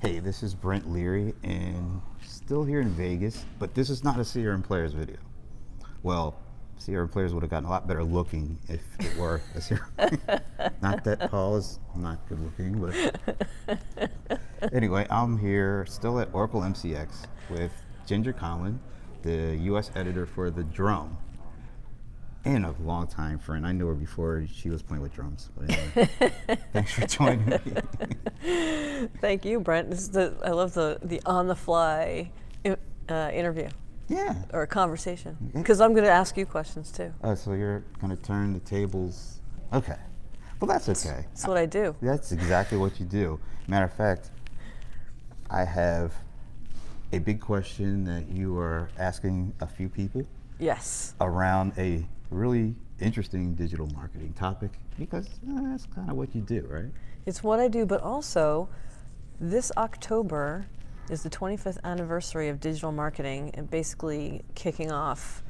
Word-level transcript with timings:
Hey, 0.00 0.20
this 0.20 0.44
is 0.44 0.54
Brent 0.54 0.88
Leary, 0.88 1.34
and 1.42 2.00
still 2.24 2.62
here 2.62 2.80
in 2.80 2.90
Vegas, 2.90 3.44
but 3.58 3.74
this 3.74 3.90
is 3.90 4.04
not 4.04 4.14
a 4.18 4.20
CRM 4.20 4.64
Playaz 4.64 4.94
video. 4.94 5.16
Well, 6.04 6.38
CRM 6.78 7.10
Playaz 7.10 7.32
would 7.32 7.42
have 7.42 7.50
gotten 7.50 7.64
a 7.64 7.68
lot 7.68 7.88
better 7.88 8.04
looking 8.04 8.56
if 8.68 8.80
it 9.00 9.16
were 9.18 9.42
a 9.56 9.58
CRM. 9.58 10.40
not 10.82 11.02
that 11.02 11.28
Paul 11.32 11.56
is 11.56 11.80
not 11.96 12.20
good 12.28 12.38
looking, 12.38 12.80
but 12.80 14.40
anyway, 14.72 15.04
I'm 15.10 15.36
here 15.36 15.84
still 15.88 16.20
at 16.20 16.28
Oracle 16.32 16.60
MCX 16.60 17.24
with 17.50 17.72
Ginger 18.06 18.32
Conlon, 18.32 18.78
the 19.22 19.56
U.S. 19.62 19.90
editor 19.96 20.26
for 20.26 20.48
The 20.48 20.62
Drum, 20.62 21.18
and 22.54 22.64
a 22.64 22.74
longtime 22.82 23.38
friend. 23.38 23.66
I 23.66 23.72
knew 23.72 23.86
her 23.86 23.94
before 23.94 24.46
she 24.50 24.70
was 24.70 24.82
playing 24.82 25.02
with 25.02 25.12
drums. 25.14 25.50
But 25.56 25.70
anyway, 25.70 26.58
thanks 26.72 26.92
for 26.92 27.06
joining 27.06 27.44
me. 27.46 27.60
Thank 29.20 29.44
you, 29.44 29.60
Brent. 29.60 29.90
This 29.90 30.00
is 30.00 30.10
the, 30.10 30.34
I 30.44 30.50
love 30.50 30.72
the, 30.74 30.98
the 31.02 31.20
on 31.26 31.46
the 31.46 31.54
fly 31.56 32.30
uh, 33.10 33.30
interview 33.32 33.68
Yeah. 34.08 34.34
or 34.52 34.66
conversation 34.66 35.36
because 35.54 35.80
I'm 35.80 35.92
going 35.92 36.04
to 36.04 36.10
ask 36.10 36.36
you 36.36 36.46
questions 36.46 36.90
too. 36.90 37.12
Oh, 37.22 37.34
so 37.34 37.52
you're 37.52 37.84
going 38.00 38.14
to 38.16 38.22
turn 38.22 38.52
the 38.54 38.60
tables. 38.60 39.40
Okay. 39.72 39.96
Well, 40.60 40.68
that's 40.68 40.88
okay. 40.88 41.24
That's 41.28 41.46
what 41.46 41.56
I 41.58 41.66
do. 41.66 41.94
That's 42.02 42.32
exactly 42.32 42.78
what 42.78 42.98
you 42.98 43.06
do. 43.06 43.38
Matter 43.66 43.84
of 43.86 43.92
fact, 43.92 44.30
I 45.50 45.64
have 45.64 46.12
a 47.12 47.18
big 47.18 47.40
question 47.40 48.04
that 48.04 48.28
you 48.28 48.58
are 48.58 48.88
asking 48.98 49.54
a 49.60 49.66
few 49.66 49.88
people 49.88 50.26
Yes. 50.58 51.14
around 51.20 51.72
a 51.78 52.06
really 52.30 52.74
interesting 53.00 53.54
digital 53.54 53.86
marketing 53.94 54.32
topic 54.34 54.70
because 54.98 55.26
uh, 55.26 55.60
that's 55.62 55.86
kind 55.86 56.10
of 56.10 56.16
what 56.16 56.34
you 56.34 56.40
do, 56.40 56.66
right? 56.68 56.90
It's 57.26 57.42
what 57.42 57.60
I 57.60 57.68
do, 57.68 57.86
but 57.86 58.00
also 58.00 58.68
this 59.40 59.70
October 59.76 60.66
is 61.10 61.22
the 61.22 61.30
25th 61.30 61.78
anniversary 61.84 62.48
of 62.48 62.60
digital 62.60 62.92
marketing 62.92 63.50
and 63.54 63.70
basically 63.70 64.42
kicking 64.54 64.92
off 64.92 65.42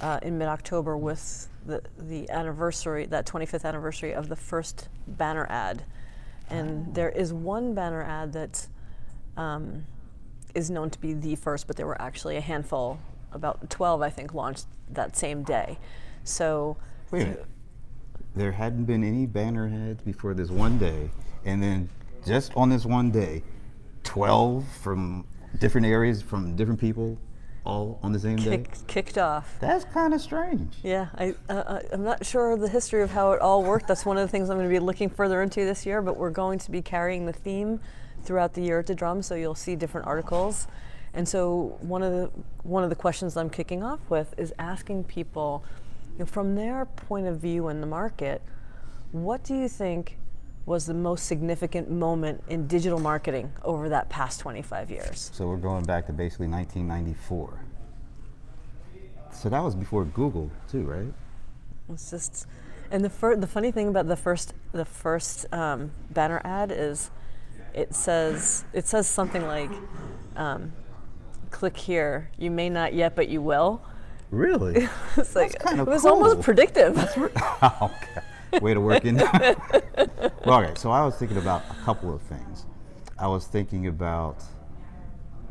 uh, 0.00 0.18
in 0.22 0.38
mid-October 0.38 0.96
with 0.96 1.48
the, 1.66 1.82
the 1.98 2.28
anniversary, 2.30 3.06
that 3.06 3.26
25th 3.26 3.64
anniversary 3.64 4.12
of 4.12 4.28
the 4.28 4.36
first 4.36 4.88
banner 5.06 5.46
ad. 5.50 5.84
And 6.50 6.94
there 6.94 7.10
is 7.10 7.32
one 7.32 7.74
banner 7.74 8.02
ad 8.02 8.32
that 8.32 8.66
um, 9.36 9.84
is 10.54 10.70
known 10.70 10.90
to 10.90 10.98
be 10.98 11.12
the 11.12 11.36
first, 11.36 11.66
but 11.66 11.76
there 11.76 11.86
were 11.86 12.00
actually 12.00 12.36
a 12.36 12.40
handful, 12.40 12.98
about 13.32 13.68
12 13.70 14.02
I 14.02 14.10
think, 14.10 14.34
launched 14.34 14.66
that 14.90 15.16
same 15.16 15.42
day. 15.42 15.78
So 16.28 16.76
Wait 17.10 17.22
a 17.22 17.24
minute. 17.26 17.46
There 18.36 18.52
hadn't 18.52 18.84
been 18.84 19.02
any 19.02 19.26
banner 19.26 19.66
ads 19.66 20.02
before 20.02 20.34
this 20.34 20.50
one 20.50 20.78
day, 20.78 21.10
and 21.44 21.62
then 21.62 21.88
just 22.26 22.52
on 22.54 22.68
this 22.68 22.84
one 22.84 23.10
day, 23.10 23.42
12 24.04 24.64
from 24.82 25.26
different 25.58 25.86
areas, 25.86 26.22
from 26.22 26.54
different 26.54 26.78
people, 26.78 27.18
all 27.64 27.98
on 28.02 28.12
the 28.12 28.18
same 28.18 28.36
day? 28.36 28.64
kicked 28.86 29.18
off. 29.18 29.56
That's 29.60 29.84
kind 29.86 30.14
of 30.14 30.20
strange. 30.20 30.76
Yeah, 30.82 31.08
I, 31.16 31.34
uh, 31.48 31.80
I'm 31.92 32.04
not 32.04 32.24
sure 32.24 32.52
of 32.52 32.60
the 32.60 32.68
history 32.68 33.02
of 33.02 33.10
how 33.10 33.32
it 33.32 33.40
all 33.40 33.62
worked. 33.62 33.88
That's 33.88 34.04
one 34.04 34.18
of 34.18 34.22
the 34.22 34.28
things 34.30 34.50
I'm 34.50 34.56
going 34.56 34.68
to 34.68 34.72
be 34.74 34.78
looking 34.78 35.08
further 35.08 35.42
into 35.42 35.64
this 35.64 35.86
year, 35.86 36.02
but 36.02 36.16
we're 36.16 36.30
going 36.30 36.58
to 36.60 36.70
be 36.70 36.82
carrying 36.82 37.26
the 37.26 37.32
theme 37.32 37.80
throughout 38.22 38.54
the 38.54 38.62
year 38.62 38.78
at 38.78 38.86
the 38.86 38.94
drum, 38.94 39.22
so 39.22 39.34
you'll 39.34 39.54
see 39.54 39.76
different 39.76 40.06
articles. 40.06 40.66
And 41.14 41.28
so 41.28 41.78
one 41.80 42.02
of 42.02 42.12
the 42.12 42.30
one 42.62 42.84
of 42.84 42.90
the 42.90 42.96
questions 42.96 43.36
I'm 43.36 43.50
kicking 43.50 43.82
off 43.82 44.00
with 44.10 44.34
is 44.38 44.52
asking 44.58 45.04
people, 45.04 45.64
know, 46.18 46.26
from 46.26 46.54
their 46.54 46.84
point 46.84 47.26
of 47.26 47.38
view 47.38 47.68
in 47.68 47.80
the 47.80 47.86
market, 47.86 48.42
what 49.12 49.44
do 49.44 49.54
you 49.54 49.68
think 49.68 50.18
was 50.66 50.84
the 50.84 50.94
most 50.94 51.26
significant 51.26 51.90
moment 51.90 52.42
in 52.48 52.66
digital 52.66 52.98
marketing 52.98 53.50
over 53.62 53.88
that 53.88 54.08
past 54.10 54.40
25 54.40 54.90
years? 54.90 55.30
So 55.32 55.46
we're 55.46 55.56
going 55.56 55.84
back 55.84 56.06
to 56.06 56.12
basically 56.12 56.48
1994. 56.48 57.58
So 59.32 59.48
that 59.48 59.62
was 59.62 59.74
before 59.74 60.04
Google, 60.04 60.50
too, 60.70 60.82
right? 60.82 61.12
It's 61.90 62.10
just, 62.10 62.46
and 62.90 63.02
the 63.02 63.08
fir- 63.08 63.36
the 63.36 63.46
funny 63.46 63.70
thing 63.70 63.88
about 63.88 64.08
the 64.08 64.16
first 64.16 64.52
the 64.72 64.84
first 64.84 65.46
um, 65.54 65.90
banner 66.10 66.40
ad 66.44 66.70
is, 66.70 67.10
it 67.72 67.94
says 67.94 68.64
it 68.72 68.86
says 68.86 69.06
something 69.06 69.46
like, 69.46 69.70
um, 70.36 70.72
"Click 71.50 71.76
here. 71.76 72.30
You 72.36 72.50
may 72.50 72.68
not 72.68 72.92
yet, 72.92 73.14
but 73.14 73.28
you 73.28 73.40
will." 73.40 73.80
Really? 74.30 74.88
It's 75.16 75.34
like 75.34 75.58
kinda 75.62 75.82
it 75.82 75.88
was 75.88 76.02
cool. 76.02 76.12
almost 76.12 76.42
predictive. 76.42 76.96
okay. 77.62 78.60
Way 78.60 78.74
to 78.74 78.80
work 78.80 79.04
in. 79.04 79.16
well, 80.46 80.62
okay. 80.62 80.72
So 80.76 80.90
I 80.90 81.04
was 81.04 81.16
thinking 81.16 81.36
about 81.38 81.62
a 81.70 81.74
couple 81.84 82.14
of 82.14 82.22
things. 82.22 82.66
I 83.18 83.26
was 83.26 83.46
thinking 83.46 83.86
about 83.86 84.42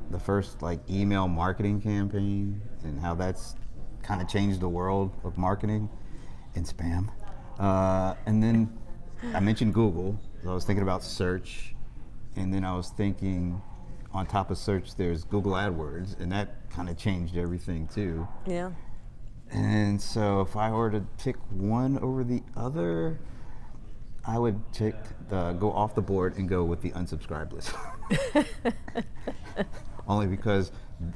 the 0.10 0.20
first 0.20 0.62
like 0.62 0.80
email 0.90 1.28
marketing 1.28 1.82
campaign 1.82 2.62
and 2.84 3.00
how 3.00 3.14
that's 3.14 3.56
kind 4.04 4.22
of 4.22 4.28
changed 4.30 4.62
the 4.62 4.70
world 4.70 5.12
of 5.24 5.38
marketing 5.38 5.90
and 6.56 6.66
spam. 6.66 7.10
Uh, 7.60 8.16
and 8.26 8.42
then 8.42 8.78
I 9.34 9.40
mentioned 9.40 9.74
Google. 9.74 10.20
So 10.44 10.52
I 10.52 10.54
was 10.54 10.64
thinking 10.64 10.84
about 10.84 11.04
search, 11.04 11.76
and 12.36 12.54
then 12.54 12.64
I 12.64 12.74
was 12.76 12.90
thinking 12.90 13.62
on 14.14 14.26
top 14.26 14.52
of 14.52 14.58
search 14.58 14.96
there's 14.96 15.24
Google 15.24 15.54
AdWords, 15.54 16.20
and 16.20 16.32
that 16.32 16.70
kind 16.70 16.90
of 16.90 16.98
changed 16.98 17.38
everything 17.38 17.88
too. 17.88 18.28
yeah. 18.46 18.72
And 19.50 20.02
so 20.02 20.42
if 20.42 20.58
I 20.58 20.72
were 20.72 20.92
to 20.92 21.00
pick 21.18 21.38
one 21.52 21.98
over 22.00 22.26
the 22.26 22.44
other, 22.58 23.18
I 24.26 24.38
would 24.38 24.62
take 24.74 24.96
the, 25.30 25.54
go 25.54 25.72
off 25.72 25.96
the 25.96 26.02
board 26.02 26.38
and 26.38 26.50
go 26.50 26.66
with 26.66 26.82
the 26.82 26.92
unsubscribe 26.92 27.54
list. 27.54 27.72
Only 30.08 30.28
because 30.28 30.74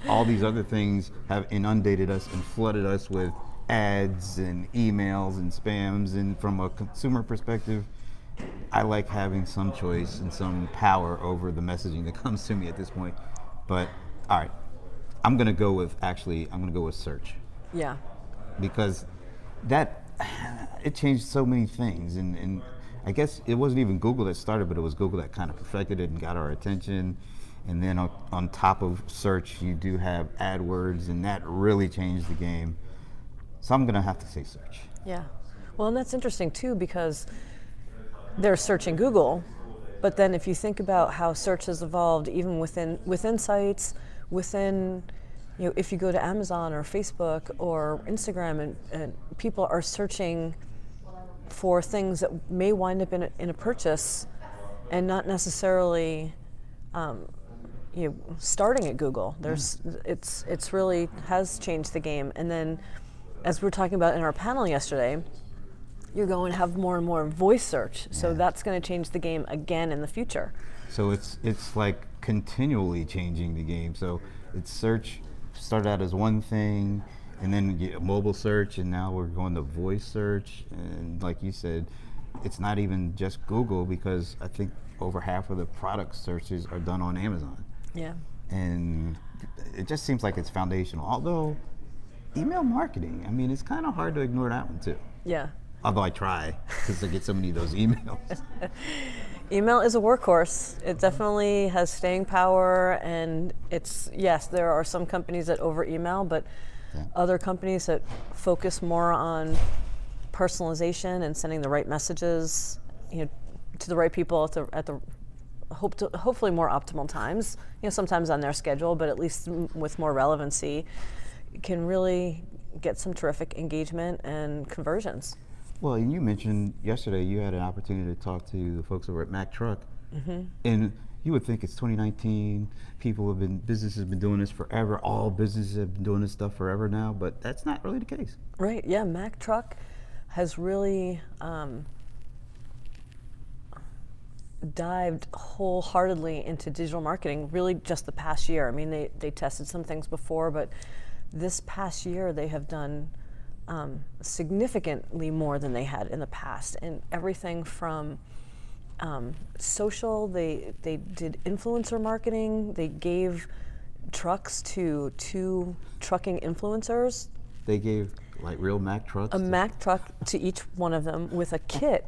all 0.08 0.24
these 0.24 0.44
other 0.44 0.64
things 0.64 1.12
have 1.28 1.46
inundated 1.50 2.10
us 2.10 2.26
and 2.32 2.42
flooded 2.42 2.86
us 2.86 3.10
with 3.10 3.34
ads 3.68 4.38
and 4.38 4.72
emails 4.72 5.38
and 5.38 5.52
spams. 5.52 6.14
And 6.14 6.40
from 6.40 6.62
a 6.62 6.70
consumer 6.70 7.24
perspective, 7.24 7.84
I 8.72 8.84
like 8.84 9.08
having 9.10 9.46
some 9.46 9.74
choice 9.74 10.20
and 10.20 10.32
some 10.34 10.70
power 10.74 11.20
over 11.22 11.52
the 11.52 11.62
messaging 11.62 12.06
that 12.06 12.16
comes 12.24 12.46
to 12.48 12.56
me 12.56 12.68
at 12.68 12.78
this 12.78 12.90
point. 12.90 13.16
But 13.68 13.90
all 14.30 14.40
right, 14.40 14.52
I'm 15.24 15.38
gonna 15.38 15.54
go 15.54 15.74
with 15.74 15.96
actually, 16.02 16.48
I'm 16.52 16.60
gonna 16.60 16.72
go 16.72 16.82
with 16.82 16.96
search 16.96 17.34
Yeah. 17.74 17.98
because 18.60 19.06
that 19.64 20.06
it 20.84 20.96
changed 20.96 21.24
so 21.24 21.46
many 21.46 21.66
things 21.68 22.16
and, 22.16 22.38
and 22.38 22.62
I 23.06 23.12
guess 23.12 23.42
it 23.46 23.56
wasn't 23.56 23.80
even 23.80 24.00
Google 24.00 24.26
that 24.26 24.36
started 24.36 24.68
but 24.68 24.78
it 24.78 24.82
was 24.82 24.94
Google 24.94 25.20
that 25.20 25.32
kind 25.32 25.50
of 25.50 25.58
perfected 25.58 26.00
it 26.00 26.10
and 26.10 26.20
got 26.20 26.38
our 26.38 26.52
attention 26.52 27.18
and 27.68 27.84
then 27.84 28.00
on, 28.00 28.10
on 28.32 28.50
top 28.50 28.82
of 28.82 29.04
search 29.08 29.62
you 29.62 29.74
do 29.76 29.98
have 29.98 30.36
AdWords 30.38 31.10
and 31.10 31.24
that 31.26 31.42
really 31.46 31.88
changed 31.90 32.28
the 32.30 32.34
game 32.36 32.78
so 33.62 33.76
I'm 33.76 33.86
gonna 33.86 34.02
have 34.02 34.18
to 34.20 34.28
say 34.28 34.44
search 34.44 34.80
Yeah. 35.06 35.24
Well, 35.78 35.88
and 35.88 35.98
that's 35.98 36.14
interesting 36.14 36.52
too 36.52 36.76
because 36.76 37.26
they're 38.38 38.58
searching 38.58 38.96
Google, 38.96 39.44
but 40.02 40.18
then 40.18 40.34
if 40.34 40.48
you 40.48 40.56
think 40.56 40.80
about 40.80 41.14
how 41.14 41.34
search 41.34 41.68
has 41.68 41.82
evolved, 41.82 42.28
even 42.28 42.60
within 42.60 43.00
within 43.06 43.38
sites, 43.38 43.94
within 44.30 45.04
you 45.60 45.66
know, 45.66 45.74
if 45.76 45.92
you 45.92 45.98
go 45.98 46.12
to 46.12 46.24
Amazon 46.24 46.74
or 46.74 46.84
Facebook 46.84 47.52
or 47.60 48.02
Instagram, 48.08 48.60
and, 48.60 48.76
and 48.92 49.14
people 49.38 49.68
are 49.70 49.82
searching 49.82 50.56
for 51.50 51.82
things 51.82 52.22
that 52.22 52.32
may 52.50 52.74
wind 52.74 53.02
up 53.02 53.14
in 53.14 53.24
a, 53.24 53.30
in 53.38 53.50
a 53.50 53.54
purchase, 53.54 54.28
and 54.90 55.06
not 55.06 55.28
necessarily. 55.28 56.34
Um, 56.94 57.28
you 57.94 58.08
know, 58.08 58.36
starting 58.38 58.88
at 58.88 58.96
Google, 58.96 59.36
there's 59.42 59.82
it's 60.06 60.46
it's 60.48 60.72
really 60.72 61.10
has 61.28 61.60
changed 61.60 61.92
the 61.92 62.00
game. 62.00 62.32
And 62.38 62.50
then, 62.50 62.80
as 63.44 63.62
we 63.62 63.66
were 63.66 63.72
talking 63.72 63.96
about 63.96 64.16
in 64.16 64.22
our 64.22 64.32
panel 64.32 64.66
yesterday, 64.66 65.22
you're 66.14 66.28
going 66.28 66.52
to 66.52 66.58
have 66.58 66.78
more 66.78 66.98
and 66.98 67.06
more 67.06 67.26
voice 67.26 67.64
search. 67.64 68.08
So 68.12 68.30
Yeah. 68.30 68.34
that's 68.36 68.64
going 68.64 68.82
to 68.82 68.86
change 68.88 69.10
the 69.12 69.20
game 69.20 69.46
again 69.48 69.92
in 69.92 70.02
the 70.02 70.08
future. 70.08 70.54
so 70.90 71.12
it's 71.12 71.40
it's 71.44 71.76
like 71.76 72.06
continually 72.20 73.06
changing 73.06 73.56
the 73.56 73.64
game 73.64 73.96
so 73.96 74.20
it's 74.54 74.72
search 74.72 75.22
started 75.54 75.88
out 75.90 76.02
as 76.02 76.14
one 76.14 76.42
thing 76.42 77.02
and 77.42 77.52
then 77.54 77.78
get 77.78 78.02
mobile 78.02 78.34
search 78.34 78.78
and 78.78 78.92
now 78.92 79.10
we're 79.12 79.26
going 79.42 79.56
to 79.56 79.62
voice 79.62 80.04
search 80.04 80.66
and 80.72 81.24
like 81.24 81.42
you 81.42 81.52
said 81.52 81.86
it's 82.44 82.60
not 82.60 82.78
even 82.78 83.16
just 83.16 83.38
google 83.48 83.86
because 83.86 84.36
i 84.42 84.48
think 84.48 84.70
over 85.00 85.20
half 85.22 85.50
of 85.50 85.58
the 85.58 85.66
product 85.66 86.14
searches 86.14 86.66
are 86.72 86.80
done 86.80 87.02
on 87.02 87.16
amazon 87.18 87.64
Yeah. 87.96 88.14
and 88.50 89.18
it 89.74 89.88
just 89.88 90.04
seems 90.06 90.24
like 90.24 90.38
it's 90.38 90.50
foundational 90.50 91.06
although 91.06 91.56
email 92.36 92.64
marketing 92.64 93.24
i 93.28 93.32
mean 93.32 93.50
it's 93.50 93.64
kind 93.64 93.86
of 93.86 93.94
hard 93.96 94.14
to 94.16 94.22
ignore 94.22 94.50
that 94.50 94.70
one 94.70 94.80
too 94.80 94.98
Yeah. 95.24 95.48
Although 95.84 96.02
i 96.02 96.10
try 96.10 96.56
because 96.68 97.04
i 97.04 97.08
get 97.08 97.24
so 97.24 97.34
many 97.34 97.50
of 97.50 97.56
those 97.56 97.74
emails 97.74 98.42
Email 99.54 99.82
is 99.82 99.96
a 99.96 100.00
workhorse. 100.00 100.82
It 100.82 100.98
definitely 101.00 101.68
has 101.68 101.90
staying 101.92 102.24
power, 102.24 102.94
and 103.04 103.52
it's 103.70 104.10
yes, 104.16 104.48
there 104.48 104.72
are 104.72 104.86
some 104.86 105.06
companies 105.06 105.48
that 105.48 105.60
over 105.60 105.84
email, 105.84 106.24
but 106.24 106.46
Yeah. 106.96 107.04
other 107.18 107.38
companies 107.38 107.86
that 107.88 108.02
focus 108.34 108.82
more 108.82 109.12
on 109.12 109.58
personalization 110.32 111.24
and 111.24 111.36
sending 111.36 111.62
the 111.62 111.68
right 111.68 111.86
messages, 111.88 112.80
you 113.12 113.26
know, 113.26 113.30
to 113.80 113.90
the 113.90 113.96
right 113.98 114.12
people 114.14 114.46
at 114.46 114.54
the 114.54 114.68
at 114.72 114.86
the 114.86 115.02
hope 115.74 115.96
to, 115.96 116.10
hopefully 116.18 116.52
more 116.52 116.70
optimal 116.70 117.08
times. 117.08 117.58
You 117.82 117.88
know, 117.88 117.92
sometimes 117.92 118.30
on 118.30 118.40
their 118.40 118.54
schedule, 118.54 118.96
but 118.96 119.10
at 119.10 119.20
least 119.20 119.50
m- 119.50 119.68
with 119.76 120.00
more 120.00 120.14
relevancy, 120.14 120.86
can 121.62 121.86
really 121.86 122.46
get 122.80 122.98
some 122.98 123.14
terrific 123.14 123.56
engagement 123.58 124.22
and 124.24 124.66
conversions. 124.70 125.36
Well, 125.82 125.96
and 125.96 126.14
you 126.14 126.22
mentioned 126.22 126.76
yesterday 126.84 127.24
you 127.24 127.40
had 127.40 127.56
an 127.56 127.62
opportunity 127.62 128.14
to 128.14 128.22
talk 128.22 128.46
to 128.52 128.78
the 128.78 128.84
folks 128.84 129.10
over 129.10 129.24
at 129.24 129.30
Mack 129.30 129.52
Truck, 129.52 129.82
and 130.64 130.94
you 131.24 131.32
would 131.32 131.44
think 131.44 131.64
it's 131.64 131.74
2019. 131.74 132.70
People 133.00 133.28
have 133.30 133.40
been 133.40 133.58
businesses 133.58 134.00
have 134.00 134.10
been 134.10 134.20
doing 134.20 134.40
this 134.40 134.52
forever. 134.52 135.00
All 135.00 135.32
businesses 135.32 135.78
have 135.78 135.94
been 135.96 136.04
doing 136.04 136.22
this 136.22 136.32
stuff 136.32 136.56
forever 136.56 136.88
now, 136.88 137.14
but 137.14 137.42
that's 137.42 137.66
not 137.66 137.84
really 137.84 137.98
the 137.98 138.06
case. 138.06 138.38
Right. 138.60 138.84
Yeah. 138.86 139.04
Mack 139.04 139.40
Truck 139.40 139.76
has 140.28 140.60
really 140.60 141.20
um, 141.42 141.86
dived 144.76 145.28
wholeheartedly 145.34 146.46
into 146.46 146.70
digital 146.70 147.02
marketing. 147.02 147.50
Really, 147.52 147.74
just 147.74 148.06
the 148.06 148.12
past 148.12 148.50
year. 148.50 148.68
I 148.68 148.72
mean, 148.72 148.92
they 148.92 149.10
they 149.18 149.32
tested 149.32 149.68
some 149.68 149.84
things 149.84 150.06
before, 150.06 150.52
but 150.52 150.70
this 151.34 151.62
past 151.66 152.06
year 152.06 152.34
they 152.34 152.50
have 152.50 152.68
done 152.68 153.10
um, 153.72 154.04
significantly 154.20 155.32
more 155.32 155.58
than 155.58 155.72
they 155.72 155.86
had 155.86 156.08
in 156.08 156.20
the 156.20 156.28
past, 156.28 156.76
and 156.82 157.02
everything 157.12 157.64
from 157.64 158.20
um, 159.00 159.34
social. 159.58 160.28
They 160.28 160.74
they 160.82 160.98
did 160.98 161.38
influencer 161.46 162.00
marketing. 162.00 162.74
They 162.74 162.90
gave 162.90 163.48
trucks 164.12 164.62
to 164.62 165.12
two 165.18 165.74
trucking 166.02 166.42
influencers 166.42 167.30
They 167.66 167.78
gave 167.78 168.12
like 168.42 168.58
real 168.60 168.78
Mack 168.78 169.08
trucks. 169.08 169.34
a 169.34 169.40
Mack 169.40 169.80
truck 169.80 170.02
to 170.26 170.38
each 170.38 170.60
one 170.76 170.94
of 170.94 171.06
them 171.06 171.30
with 171.32 171.54
a 171.54 171.60
kit 171.60 172.06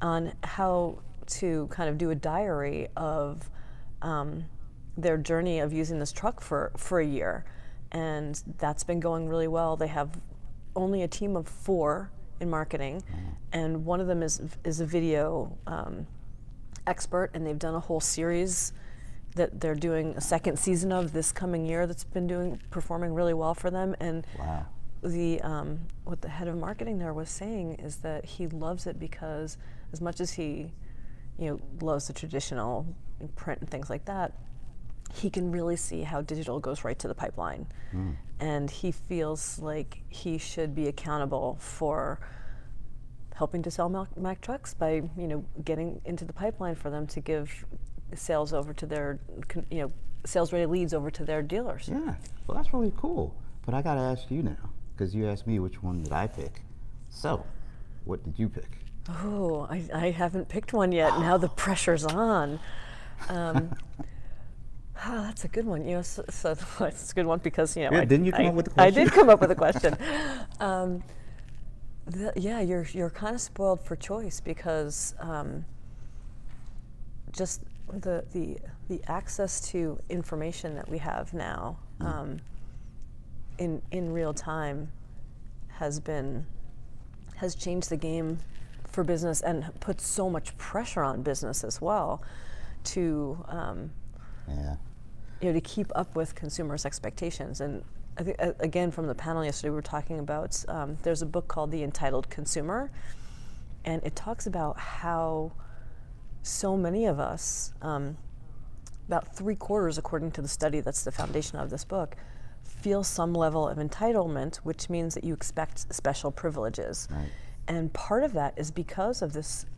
on 0.00 0.32
how 0.44 0.98
to 1.26 1.66
kind 1.72 1.88
of 1.90 1.98
do 1.98 2.10
a 2.10 2.14
diary 2.14 2.86
of 2.96 3.50
um, 4.02 4.44
their 4.96 5.16
journey 5.16 5.58
of 5.58 5.72
using 5.72 5.98
this 5.98 6.12
truck 6.12 6.40
for, 6.40 6.70
for 6.76 7.00
a 7.00 7.06
year. 7.06 7.44
And 7.90 8.40
that's 8.58 8.84
been 8.84 9.00
going 9.00 9.28
really 9.28 9.48
well. 9.48 9.76
They 9.76 9.86
have 9.88 10.10
only 10.76 11.02
a 11.02 11.08
team 11.08 11.36
of 11.36 11.48
four 11.48 12.10
in 12.40 12.50
marketing, 12.50 13.02
and 13.52 13.84
one 13.84 14.00
of 14.00 14.06
them 14.06 14.22
is, 14.22 14.40
is 14.64 14.80
a 14.80 14.86
video 14.86 15.56
um, 15.66 16.06
expert, 16.86 17.30
and 17.34 17.46
they've 17.46 17.58
done 17.58 17.74
a 17.74 17.80
whole 17.80 18.00
series 18.00 18.72
that 19.36 19.60
they're 19.60 19.74
doing 19.74 20.14
a 20.16 20.20
second 20.20 20.58
season 20.58 20.92
of 20.92 21.12
this 21.12 21.32
coming 21.32 21.66
year 21.66 21.86
that's 21.86 22.04
been 22.04 22.26
doing 22.26 22.60
performing 22.70 23.12
really 23.14 23.34
well 23.34 23.52
for 23.54 23.68
them 23.70 23.94
and 23.98 24.24
Wow. 24.38 24.66
the 25.02 25.40
um, 25.40 25.80
what 26.04 26.20
the 26.20 26.28
head 26.28 26.46
of 26.46 26.56
marketing 26.56 26.98
there 26.98 27.12
was 27.12 27.28
saying 27.30 27.74
is 27.74 27.96
that 27.96 28.24
he 28.24 28.46
loves 28.46 28.86
it 28.86 28.98
because 29.00 29.58
as 29.92 30.00
much 30.00 30.20
as 30.20 30.32
he 30.34 30.70
you 31.36 31.50
know 31.50 31.60
loves 31.84 32.06
the 32.06 32.12
traditional 32.12 32.86
print 33.34 33.60
and 33.60 33.68
things 33.68 33.90
like 33.90 34.04
that 34.04 34.32
he 35.14 35.30
can 35.30 35.50
really 35.50 35.76
see 35.76 36.02
how 36.02 36.20
digital 36.20 36.58
goes 36.58 36.84
right 36.84 36.98
to 36.98 37.08
the 37.08 37.14
pipeline 37.14 37.66
and 38.40 38.70
he 38.70 38.90
feels 38.90 39.58
like 39.60 40.02
he 40.08 40.36
should 40.38 40.74
be 40.74 40.88
accountable 40.88 41.56
for 41.60 42.18
helping 43.34 43.62
to 43.62 43.70
sell 43.70 43.88
Mack, 43.88 44.16
Mack 44.16 44.40
trucks 44.40 44.74
by 44.74 45.02
you 45.16 45.28
know 45.28 45.44
getting 45.64 46.00
into 46.04 46.24
the 46.24 46.32
pipeline 46.32 46.74
for 46.74 46.90
them 46.90 47.06
to 47.08 47.20
give 47.20 47.64
sales 48.14 48.52
over 48.52 48.72
to 48.74 48.86
their 48.86 49.18
you 49.70 49.78
know 49.82 49.92
sales 50.24 50.52
ready 50.52 50.66
leads 50.66 50.94
over 50.94 51.10
to 51.10 51.24
their 51.24 51.42
dealers 51.42 51.88
Yeah. 51.88 52.14
Well, 52.46 52.56
that's 52.56 52.72
really 52.72 52.92
cool. 52.96 53.34
But 53.64 53.74
I 53.74 53.82
got 53.82 53.94
to 53.94 54.00
ask 54.00 54.30
you 54.30 54.42
now, 54.42 54.70
because 54.94 55.14
you 55.14 55.26
asked 55.28 55.46
me 55.46 55.58
which 55.58 55.82
one 55.82 56.02
did 56.02 56.12
I 56.12 56.26
pick. 56.26 56.62
So, 57.08 57.46
what 58.04 58.22
did 58.24 58.38
you 58.38 58.48
pick? 58.48 58.78
Oh, 59.08 59.66
I, 59.70 59.84
I 59.94 60.10
haven't 60.10 60.48
picked 60.48 60.72
one 60.72 60.92
yet. 60.92 61.18
Now 61.18 61.38
the 61.38 61.48
pressure's 61.62 62.04
on. 62.04 62.60
Um, 63.28 63.74
ah, 65.04 65.24
that's 65.26 65.44
a 65.44 65.48
good 65.48 65.66
one. 65.66 65.84
You 65.84 65.96
know, 65.96 66.02
so, 66.02 66.24
so 66.30 66.56
it's 66.80 67.12
a 67.12 67.14
good 67.14 67.26
one 67.26 67.38
because 67.40 67.76
you 67.76 67.84
know. 67.84 67.92
Yeah, 67.92 68.00
I, 68.00 68.04
didn't 68.04 68.26
you 68.26 68.32
come 68.32 68.46
I- 68.46 68.48
up 68.48 68.54
with 68.54 68.74
the 68.74 68.82
I 68.82 68.90
did 68.90 69.10
come 69.12 69.28
up 69.28 69.40
with 69.40 69.50
a 69.50 69.54
question. 69.54 69.96
um, 70.60 71.02
the, 72.06 72.32
yeah, 72.36 72.60
you're 72.60 72.86
you're 72.92 73.10
kind 73.10 73.34
of 73.34 73.40
spoiled 73.40 73.80
for 73.80 73.96
choice 73.96 74.40
because 74.40 75.14
um, 75.20 75.64
just 77.32 77.62
the 77.92 78.24
the 78.32 78.58
the 78.88 79.00
access 79.08 79.60
to 79.72 79.98
information 80.08 80.74
that 80.74 80.88
we 80.88 80.98
have 80.98 81.32
now 81.34 81.78
Mm. 82.00 82.06
um, 82.06 82.40
in 83.58 83.80
in 83.92 84.12
real 84.12 84.34
time 84.34 84.90
has 85.68 86.00
been 86.00 86.44
has 87.36 87.54
changed 87.54 87.88
the 87.88 87.96
game 87.96 88.38
for 88.88 89.04
business 89.04 89.40
and 89.42 89.64
put 89.80 90.00
so 90.00 90.28
much 90.28 90.56
pressure 90.58 91.02
on 91.04 91.22
business 91.22 91.62
as 91.64 91.80
well 91.80 92.20
to 92.84 93.38
um, 93.48 93.90
Yeah. 94.48 94.76
You 95.44 95.50
know 95.50 95.60
to 95.60 95.60
keep 95.60 95.92
up 95.94 96.16
with 96.16 96.34
consumers' 96.34 96.86
expectations. 96.86 97.60
And 97.60 97.84
I 98.16 98.22
think 98.22 98.36
uh, 98.40 98.52
again 98.60 98.90
from 98.90 99.06
the 99.06 99.14
panel 99.14 99.44
yesterday 99.44 99.68
we 99.68 99.76
were 99.76 99.82
talking 99.82 100.18
about 100.18 100.64
um, 100.68 100.96
there's 101.02 101.20
a 101.20 101.26
book 101.26 101.48
called 101.48 101.70
The 101.70 101.82
Entitled 101.82 102.30
Consumer, 102.30 102.90
and 103.84 104.02
it 104.04 104.16
talks 104.16 104.46
about 104.46 104.78
how 104.78 105.52
so 106.42 106.78
many 106.78 107.04
of 107.04 107.20
us, 107.20 107.74
um, 107.82 108.16
about 109.06 109.36
three 109.36 109.54
quarters 109.54 109.98
according 109.98 110.30
to 110.32 110.42
the 110.42 110.48
study 110.48 110.80
that's 110.80 111.04
the 111.04 111.12
foundation 111.12 111.58
of 111.58 111.68
this 111.68 111.84
book, 111.84 112.16
feel 112.62 113.04
some 113.04 113.34
level 113.34 113.68
of 113.68 113.76
entitlement, 113.76 114.56
which 114.56 114.88
means 114.88 115.14
that 115.14 115.24
you 115.24 115.34
expect 115.34 115.92
special 115.92 116.30
privileges. 116.30 117.06
Right. 117.10 117.28
And 117.68 117.92
part 117.92 118.24
of 118.24 118.32
that 118.32 118.54
is 118.56 118.70
because 118.70 119.20
of 119.20 119.34
this 119.34 119.64
th- 119.64 119.73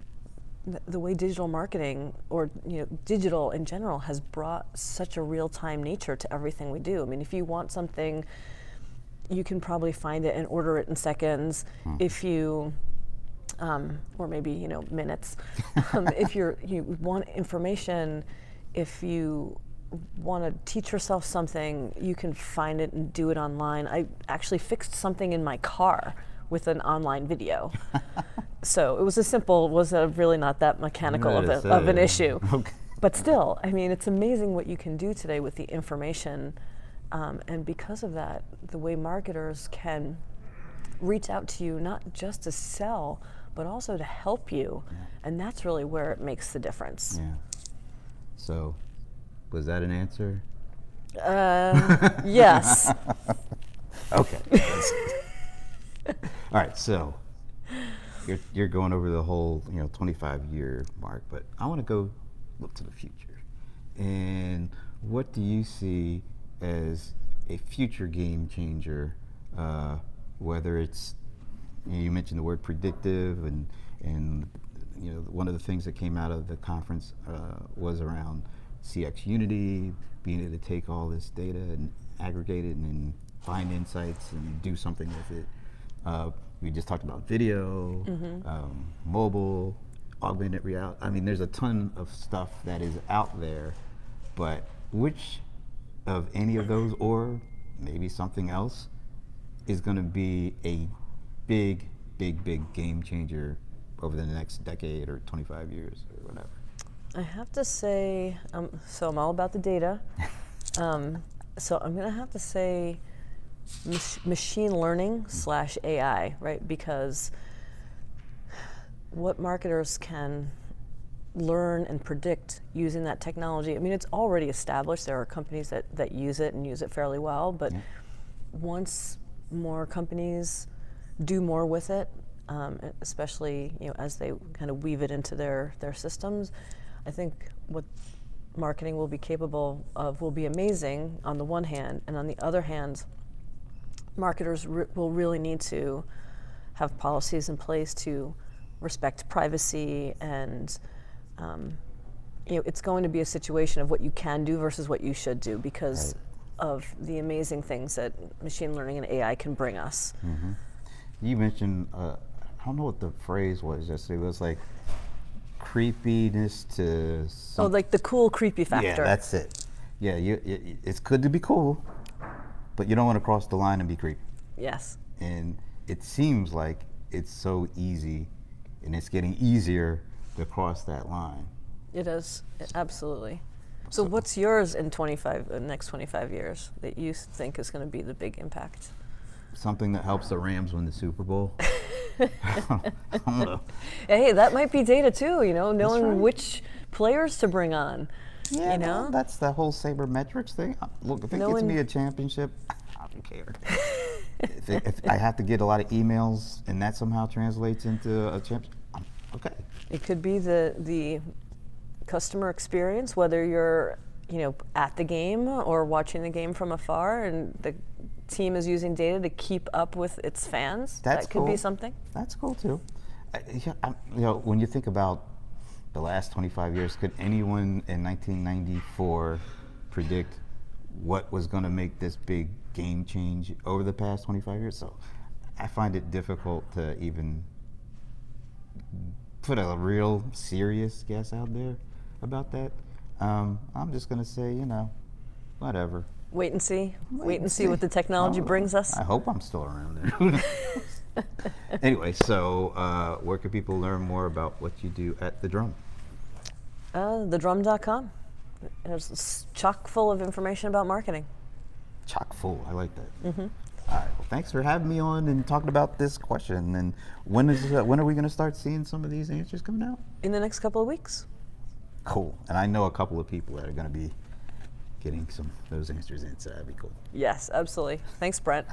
the 0.86 0.98
way 0.98 1.14
digital 1.14 1.46
marketing 1.46 2.12
or 2.28 2.50
you 2.66 2.78
know 2.80 2.86
digital 3.04 3.52
in 3.52 3.64
general 3.64 4.00
has 4.00 4.20
brought 4.20 4.66
such 4.76 5.16
a 5.16 5.22
real-time 5.22 5.82
nature 5.82 6.16
to 6.16 6.32
everything 6.32 6.70
we 6.70 6.78
do. 6.78 7.02
I 7.02 7.04
mean, 7.04 7.20
if 7.20 7.32
you 7.32 7.44
want 7.44 7.70
something, 7.70 8.24
you 9.30 9.44
can 9.44 9.60
probably 9.60 9.92
find 9.92 10.24
it 10.24 10.34
and 10.34 10.46
order 10.48 10.78
it 10.78 10.88
in 10.88 10.96
seconds. 10.96 11.64
If 12.00 12.24
you 12.24 12.72
um, 13.58 13.98
or 14.18 14.28
maybe 14.28 14.50
you 14.50 14.68
know 14.68 14.84
minutes. 14.90 15.36
um, 15.92 16.08
if 16.08 16.34
you're 16.34 16.56
you 16.64 16.82
want 17.00 17.28
information, 17.28 18.24
if 18.74 19.02
you 19.02 19.58
want 20.16 20.44
to 20.44 20.72
teach 20.72 20.92
yourself 20.92 21.24
something, 21.24 21.94
you 22.00 22.14
can 22.14 22.32
find 22.32 22.80
it 22.80 22.92
and 22.92 23.12
do 23.12 23.30
it 23.30 23.36
online. 23.36 23.86
I 23.86 24.06
actually 24.28 24.58
fixed 24.58 24.94
something 24.94 25.32
in 25.32 25.44
my 25.44 25.56
car 25.58 26.14
with 26.50 26.66
an 26.66 26.81
online 26.81 27.26
video. 27.26 27.72
so 28.62 28.96
it 28.98 29.02
was 29.02 29.19
a 29.19 29.25
simple, 29.25 29.69
was 29.69 29.93
a 29.93 30.08
really 30.08 30.37
not 30.37 30.60
that 30.60 30.81
mechanical 30.81 31.37
of, 31.37 31.48
a, 31.48 31.69
of 31.69 31.88
an 31.88 31.98
issue. 31.98 32.40
Okay. 32.52 32.72
But 32.98 33.14
still, 33.14 33.58
I 33.62 33.70
mean, 33.72 33.90
it's 33.90 34.06
amazing 34.06 34.54
what 34.54 34.66
you 34.66 34.76
can 34.78 34.96
do 34.96 35.12
today 35.12 35.38
with 35.38 35.56
the 35.56 35.64
information. 35.64 36.54
Um, 37.12 37.42
and 37.47 37.64
because 37.64 38.02
of 38.02 38.14
that, 38.14 38.42
the 38.68 38.78
way 38.78 38.97
marketers 38.97 39.68
can 39.71 40.16
reach 41.00 41.28
out 41.28 41.47
to 41.47 41.64
you 41.64 41.78
not 41.78 42.14
just 42.14 42.44
to 42.44 42.52
sell, 42.52 43.21
but 43.54 43.66
also 43.66 43.99
to 43.99 44.04
help 44.04 44.50
you. 44.50 44.82
And 45.25 45.38
that's 45.38 45.64
really 45.64 45.85
where 45.85 46.11
it 46.11 46.21
makes 46.21 46.52
the 46.52 46.59
difference. 46.59 47.21
Yeah. 47.21 47.32
So, 48.37 48.75
was 49.50 49.66
that 49.66 49.82
an 49.82 49.90
answer? 49.90 50.42
Uh, 51.23 52.11
yes. 52.25 52.92
Okay. 54.12 54.38
All 56.52 56.60
right. 56.60 56.76
So, 56.76 57.14
you're 58.26 58.38
you're 58.52 58.68
going 58.68 58.92
over 58.92 59.10
the 59.10 59.22
whole 59.22 59.62
you 59.70 59.80
know 59.80 59.90
25 59.92 60.44
year 60.46 60.84
mark, 61.00 61.25
but 61.30 61.44
I 61.58 61.66
want 61.66 61.78
to 61.78 61.84
go 61.84 62.10
look 62.60 62.75
to 62.75 62.84
the 62.84 62.92
future. 62.92 63.42
And 63.98 64.70
what 65.00 65.32
do 65.32 65.42
you 65.42 65.64
see 65.64 66.22
as 66.60 67.14
a 67.48 67.56
future 67.56 68.06
game 68.06 68.48
changer? 68.48 69.16
Uh, 69.56 69.96
whether 70.38 70.78
it's 70.78 71.14
you, 71.86 71.92
know, 71.92 71.98
you 71.98 72.10
mentioned 72.10 72.38
the 72.38 72.42
word 72.42 72.62
predictive, 72.62 73.44
and 73.44 73.66
and 74.04 74.48
you 75.00 75.12
know 75.12 75.20
one 75.20 75.48
of 75.48 75.54
the 75.54 75.64
things 75.64 75.84
that 75.84 75.94
came 75.94 76.16
out 76.16 76.30
of 76.30 76.48
the 76.48 76.56
conference 76.56 77.14
uh, 77.28 77.56
was 77.75 78.00
around 78.00 78.42
CX 78.84 79.26
Unity, 79.26 79.92
being 80.22 80.40
able 80.40 80.58
to 80.58 80.64
take 80.64 80.88
all 80.88 81.08
this 81.08 81.30
data 81.30 81.58
and 81.58 81.92
aggregate 82.20 82.64
it 82.64 82.76
and 82.76 83.14
find 83.40 83.72
insights 83.72 84.32
and 84.32 84.60
do 84.62 84.76
something 84.76 85.08
with 85.08 85.38
it. 85.38 85.46
Uh, 86.06 86.30
we 86.62 86.70
just 86.70 86.88
talked 86.88 87.02
about 87.02 87.26
video, 87.26 88.04
um, 88.46 88.86
mobile, 89.04 89.76
augmented 90.22 90.64
reality. 90.64 90.96
I 91.02 91.10
mean, 91.10 91.25
there's 91.25 91.40
a 91.40 91.48
ton 91.48 91.92
of 91.96 92.10
stuff 92.12 92.50
that 92.64 92.80
is 92.80 92.96
out 93.10 93.40
there, 93.40 93.75
but 94.36 94.66
which 94.92 95.40
of 96.06 96.28
any 96.32 96.56
of 96.56 96.68
those, 96.68 96.94
or 97.00 97.40
maybe 97.80 98.08
something 98.08 98.50
else, 98.50 98.88
is 99.66 99.80
going 99.80 99.96
to 99.96 100.02
be 100.02 100.54
a 100.64 100.88
big, 101.48 101.88
big, 102.18 102.42
big 102.44 102.72
game 102.72 103.02
changer 103.02 103.58
over 104.00 104.16
the 104.16 104.25
next 104.25 104.64
decade 104.64 105.08
or 105.08 105.20
25 105.26 105.72
years 105.72 106.04
or 106.10 106.28
whatever? 106.28 106.48
I 107.16 107.22
have 107.22 107.50
to 107.52 107.64
say, 107.64 108.36
um, 108.52 108.80
so 108.86 109.08
I'm 109.08 109.18
all 109.18 109.30
about 109.30 109.52
the 109.52 109.58
data. 109.58 110.00
Um, 110.78 111.25
so 111.56 111.78
I'm 111.80 111.94
going 111.94 112.04
to 112.04 112.12
have 112.12 112.30
to 112.32 112.38
say 112.38 112.98
mach- 113.85 114.25
machine 114.26 114.75
learning 114.75 115.26
slash 115.28 115.78
AI, 115.85 116.35
right? 116.40 116.66
Because 116.66 117.30
what 119.11 119.38
marketers 119.38 119.99
can 119.99 120.50
learn 121.37 121.85
and 121.85 122.02
predict 122.02 122.62
using 122.73 123.04
that 123.04 123.20
technology. 123.20 123.76
I 123.76 123.78
mean, 123.78 123.92
it's 123.92 124.06
already 124.12 124.49
established. 124.49 125.04
There 125.06 125.20
are 125.20 125.26
companies 125.26 125.68
that, 125.70 125.85
that 125.94 126.12
use 126.12 126.40
it 126.40 126.54
and 126.54 126.66
use 126.66 126.82
it 126.82 126.90
fairly 126.90 127.18
well, 127.18 127.52
but 127.52 127.73
once 128.52 129.18
more 129.50 129.87
companies 129.87 130.66
do 131.25 131.40
more 131.40 131.66
with 131.66 131.90
it, 131.90 132.08
um, 132.49 132.78
especially 133.00 133.73
you 133.80 133.88
know 133.88 133.94
as 133.99 134.16
they 134.16 134.32
kind 134.52 134.70
of 134.70 134.82
weave 134.82 135.02
it 135.02 135.11
into 135.11 135.35
their 135.35 135.75
their 135.80 135.92
systems, 135.92 136.52
I 137.06 137.11
think 137.11 137.46
what 137.66 137.85
marketing 138.56 138.96
will 138.96 139.08
be 139.08 139.18
capable 139.18 139.85
of 139.94 140.20
will 140.20 140.30
be 140.30 140.46
amazing 140.46 141.18
on 141.25 141.38
the 141.38 141.44
one 141.44 141.64
hand, 141.64 142.02
and 142.06 142.16
on 142.16 142.26
the 142.26 142.38
other 142.40 142.62
hand, 142.62 143.04
marketers 144.18 144.66
re- 144.66 144.87
will 144.94 145.11
really 145.11 145.38
need 145.38 145.61
to 145.61 146.04
have 146.75 146.96
policies 146.99 147.49
in 147.49 147.56
place 147.56 147.94
to 147.94 148.35
respect 148.80 149.28
privacy 149.28 150.14
and 150.20 150.78
um, 151.38 151.76
you 152.46 152.56
know 152.56 152.62
it's 152.66 152.80
going 152.80 153.02
to 153.02 153.08
be 153.08 153.20
a 153.20 153.25
situation 153.25 153.80
of 153.82 153.90
what 153.90 154.00
you 154.00 154.11
can 154.11 154.44
do 154.44 154.58
versus 154.58 154.88
what 154.88 155.00
you 155.00 155.14
should 155.14 155.40
do 155.40 155.58
because 155.58 156.14
of 156.58 156.87
the 157.00 157.18
amazing 157.18 157.62
things 157.62 157.94
that 157.96 158.12
machine 158.42 158.75
learning 158.75 158.99
and 158.99 159.06
AI 159.06 159.35
can 159.35 159.54
bring 159.54 159.76
us. 159.76 160.14
You 161.23 161.37
mentioned, 161.37 161.88
uh, 161.94 162.16
I 162.42 162.64
don't 162.64 162.76
know 162.76 162.85
what 162.85 163.00
the 163.00 163.11
phrase 163.25 163.62
was 163.62 163.88
yesterday. 163.88 164.20
It 164.23 164.25
was 164.25 164.40
like 164.40 164.58
creepiness 165.58 166.64
to 166.76 167.26
Oh, 167.58 167.66
like 167.66 167.90
the 167.90 167.99
cool 167.99 168.30
creepy 168.30 168.64
factor. 168.64 168.88
Yeah, 168.88 168.96
that's 168.96 169.35
it. 169.35 169.64
Yeah, 170.00 170.16
you, 170.16 170.40
it, 170.44 170.76
it's 170.82 171.00
good 171.00 171.23
to 171.23 171.28
be 171.30 171.40
cool, 171.40 171.82
but 172.76 172.88
you 172.88 172.95
don't 172.95 173.06
want 173.06 173.16
to 173.16 173.25
cross 173.25 173.47
the 173.47 173.56
line 173.56 173.80
and 173.80 173.88
be 173.88 173.97
creepy. 173.97 174.21
yes. 174.56 174.99
And 175.21 175.59
it 175.88 176.02
seems 176.02 176.52
like 176.52 176.80
it's 177.11 177.33
so 177.33 177.68
easy, 177.76 178.28
and 178.85 178.95
it's 178.95 179.09
getting 179.09 179.35
easier 179.40 180.02
to 180.37 180.45
cross 180.45 180.85
that 180.85 181.09
line. 181.09 181.47
It 181.95 182.06
is 182.06 182.42
absolutely. 182.75 183.40
So, 183.88 184.02
what's 184.02 184.37
yours 184.37 184.75
in 184.75 184.90
25, 184.90 185.50
uh, 185.50 185.59
next 185.61 185.87
25 185.87 186.33
years 186.33 186.71
that 186.83 186.99
you 186.99 187.14
think 187.14 187.59
is 187.59 187.71
going 187.71 187.87
to 187.87 187.90
be 187.90 188.02
the 188.02 188.14
big 188.14 188.38
impact? 188.38 188.88
Something 189.54 189.92
that 189.92 190.04
helps 190.04 190.28
the 190.28 190.37
Rams 190.37 190.73
win 190.73 190.85
the 190.85 190.92
Super 190.92 191.23
Bowl. 191.23 191.54
I 192.21 192.78
don't 193.12 193.38
know. 193.38 193.61
Hey, 194.09 194.33
that 194.33 194.52
might 194.52 194.73
be 194.73 194.83
data 194.83 195.11
too. 195.11 195.42
You 195.42 195.54
know, 195.54 195.73
knowing 195.73 196.04
right. 196.04 196.16
which 196.16 196.62
players 196.90 197.38
to 197.38 197.49
bring 197.49 197.75
on. 197.75 198.09
Yeah, 198.50 198.75
you 198.75 198.81
well, 198.81 199.11
that's 199.11 199.37
the 199.37 199.53
whole 199.53 199.73
sabermetrics 199.73 200.53
thing. 200.53 200.76
Look, 201.03 201.25
if 201.25 201.33
it 201.33 201.38
No 201.38 201.53
gets 201.53 201.62
me 201.62 201.79
a 201.79 201.85
championship, 201.85 202.50
I 202.71 203.07
don't 203.11 203.25
care. 203.25 203.53
if, 204.41 204.69
it, 204.69 204.87
if 204.87 205.09
I 205.09 205.17
have 205.17 205.37
to 205.37 205.43
get 205.43 205.61
a 205.61 205.65
lot 205.65 205.81
of 205.81 205.88
emails 205.88 206.67
and 206.67 206.81
that 206.83 206.97
somehow 206.97 207.26
translates 207.26 207.85
into 207.85 208.29
a 208.29 208.41
championship, 208.41 208.75
okay. 209.35 209.55
it 209.91 210.03
could 210.03 210.23
be 210.23 210.38
the 210.38 210.75
the 210.79 211.21
customer 212.07 212.50
experience, 212.50 213.17
whether 213.17 213.45
you're 213.45 213.99
you 214.29 214.38
know 214.38 214.55
at 214.75 214.97
the 214.97 215.05
game 215.05 215.49
or 215.49 215.85
watching 215.85 216.23
the 216.23 216.31
game 216.31 216.53
from 216.53 216.73
afar, 216.73 217.25
and 217.25 217.55
the 217.61 217.75
team 218.29 218.57
is 218.57 218.67
using 218.67 218.95
data 218.95 219.21
to 219.21 219.31
keep 219.31 219.69
up 219.73 219.97
with 219.97 220.19
its 220.25 220.47
fans. 220.47 221.00
That's 221.00 221.26
that 221.26 221.33
could 221.33 221.47
be 221.47 221.57
something. 221.57 221.95
That's 222.12 222.35
cool 222.35 222.55
too. 222.55 222.81
I, 223.35 223.41
yeah, 223.67 223.73
I, 223.83 223.88
you 224.15 224.23
know, 224.23 224.38
when 224.45 224.61
you 224.61 224.67
think 224.67 224.87
about 224.87 225.25
the 225.97 226.03
last 226.03 226.31
25 226.33 226.76
years, 226.76 226.95
could 226.95 227.11
anyone 227.19 227.83
in 227.88 228.05
1994 228.05 229.41
predict 229.91 230.35
what 231.03 231.33
was 231.33 231.47
going 231.47 231.62
to 231.62 231.71
make 231.71 231.99
this 231.99 232.17
big 232.17 232.49
game 232.75 233.03
change 233.07 233.55
over 233.65 233.83
the 233.83 233.95
past 233.95 234.25
25 234.25 234.61
years? 234.61 234.76
So 234.76 234.95
I 235.59 235.67
find 235.67 235.97
it 235.97 236.11
difficult 236.11 236.71
to 236.75 237.03
even 237.03 237.43
put 239.41 239.59
a 239.59 239.75
real 239.79 240.23
serious 240.33 241.03
guess 241.09 241.33
out 241.33 241.55
there 241.55 241.76
about 242.21 242.53
that. 242.53 242.73
Um, 243.19 243.59
I'm 243.75 243.91
just 243.91 244.11
going 244.11 244.19
to 244.19 244.29
say, 244.29 244.53
you 244.53 244.67
know, 244.67 244.91
whatever. 245.61 246.05
Wait 246.31 246.53
and 246.53 246.61
see. 246.61 246.95
Wait, 247.11 247.41
and 247.41 247.50
see 247.50 247.69
what 247.69 247.81
the 247.81 247.88
technology 247.88 248.43
Oh, 248.43 248.45
brings 248.45 248.75
us. 248.75 248.95
I 248.95 249.03
hope 249.03 249.26
I'm 249.26 249.41
still 249.41 249.65
around 249.65 249.97
there. 249.97 250.45
Anyway, 251.83 252.12
so 252.12 252.73
uh, 252.76 253.17
where 253.17 253.38
can 253.38 253.50
people 253.50 253.81
learn 253.81 254.03
more 254.03 254.26
about 254.26 254.61
what 254.61 254.73
you 254.83 254.91
do 254.91 255.17
at 255.21 255.41
the 255.41 255.49
Drum? 255.49 255.75
Uh, 256.97 257.26
thedrum.com. 257.26 258.11
It's 258.87 259.47
chock 259.53 259.87
full 259.87 260.11
of 260.11 260.23
information 260.23 260.69
about 260.69 260.87
marketing. 260.87 261.26
Chock 262.07 262.33
full. 262.33 262.65
I 262.67 262.73
like 262.73 262.88
that. 262.95 263.23
Mm-hmm. 263.23 263.41
All 263.43 263.49
right. 263.91 264.09
Well, 264.19 264.26
thanks 264.31 264.50
for 264.50 264.62
having 264.62 264.88
me 264.88 264.99
on 264.99 265.29
and 265.29 265.47
talking 265.47 265.69
about 265.69 265.99
this 265.99 266.17
question. 266.17 266.75
And 266.75 266.95
when 267.25 267.50
is 267.50 267.71
uh, 267.71 267.85
when 267.85 268.00
are 268.00 268.05
we 268.07 268.15
going 268.15 268.25
to 268.25 268.31
start 268.31 268.57
seeing 268.57 268.83
some 268.83 269.05
of 269.05 269.11
these 269.11 269.29
answers 269.29 269.61
coming 269.61 269.87
out? 269.87 269.99
In 270.23 270.33
the 270.33 270.41
next 270.41 270.61
couple 270.61 270.81
of 270.81 270.88
weeks. 270.88 271.26
Cool. 272.05 272.37
And 272.49 272.57
I 272.57 272.65
know 272.65 272.87
a 272.87 272.91
couple 272.91 273.21
of 273.21 273.29
people 273.29 273.57
that 273.57 273.69
are 273.69 273.73
going 273.73 273.88
to 273.88 273.93
be 273.93 274.11
getting 275.05 275.29
some 275.29 275.50
those 275.69 275.91
answers 275.91 276.23
in, 276.23 276.38
so 276.38 276.49
that'd 276.49 276.67
be 276.67 276.73
cool. 276.81 276.93
Yes, 277.12 277.50
absolutely. 277.53 278.00
Thanks, 278.19 278.41
Brent. 278.41 278.67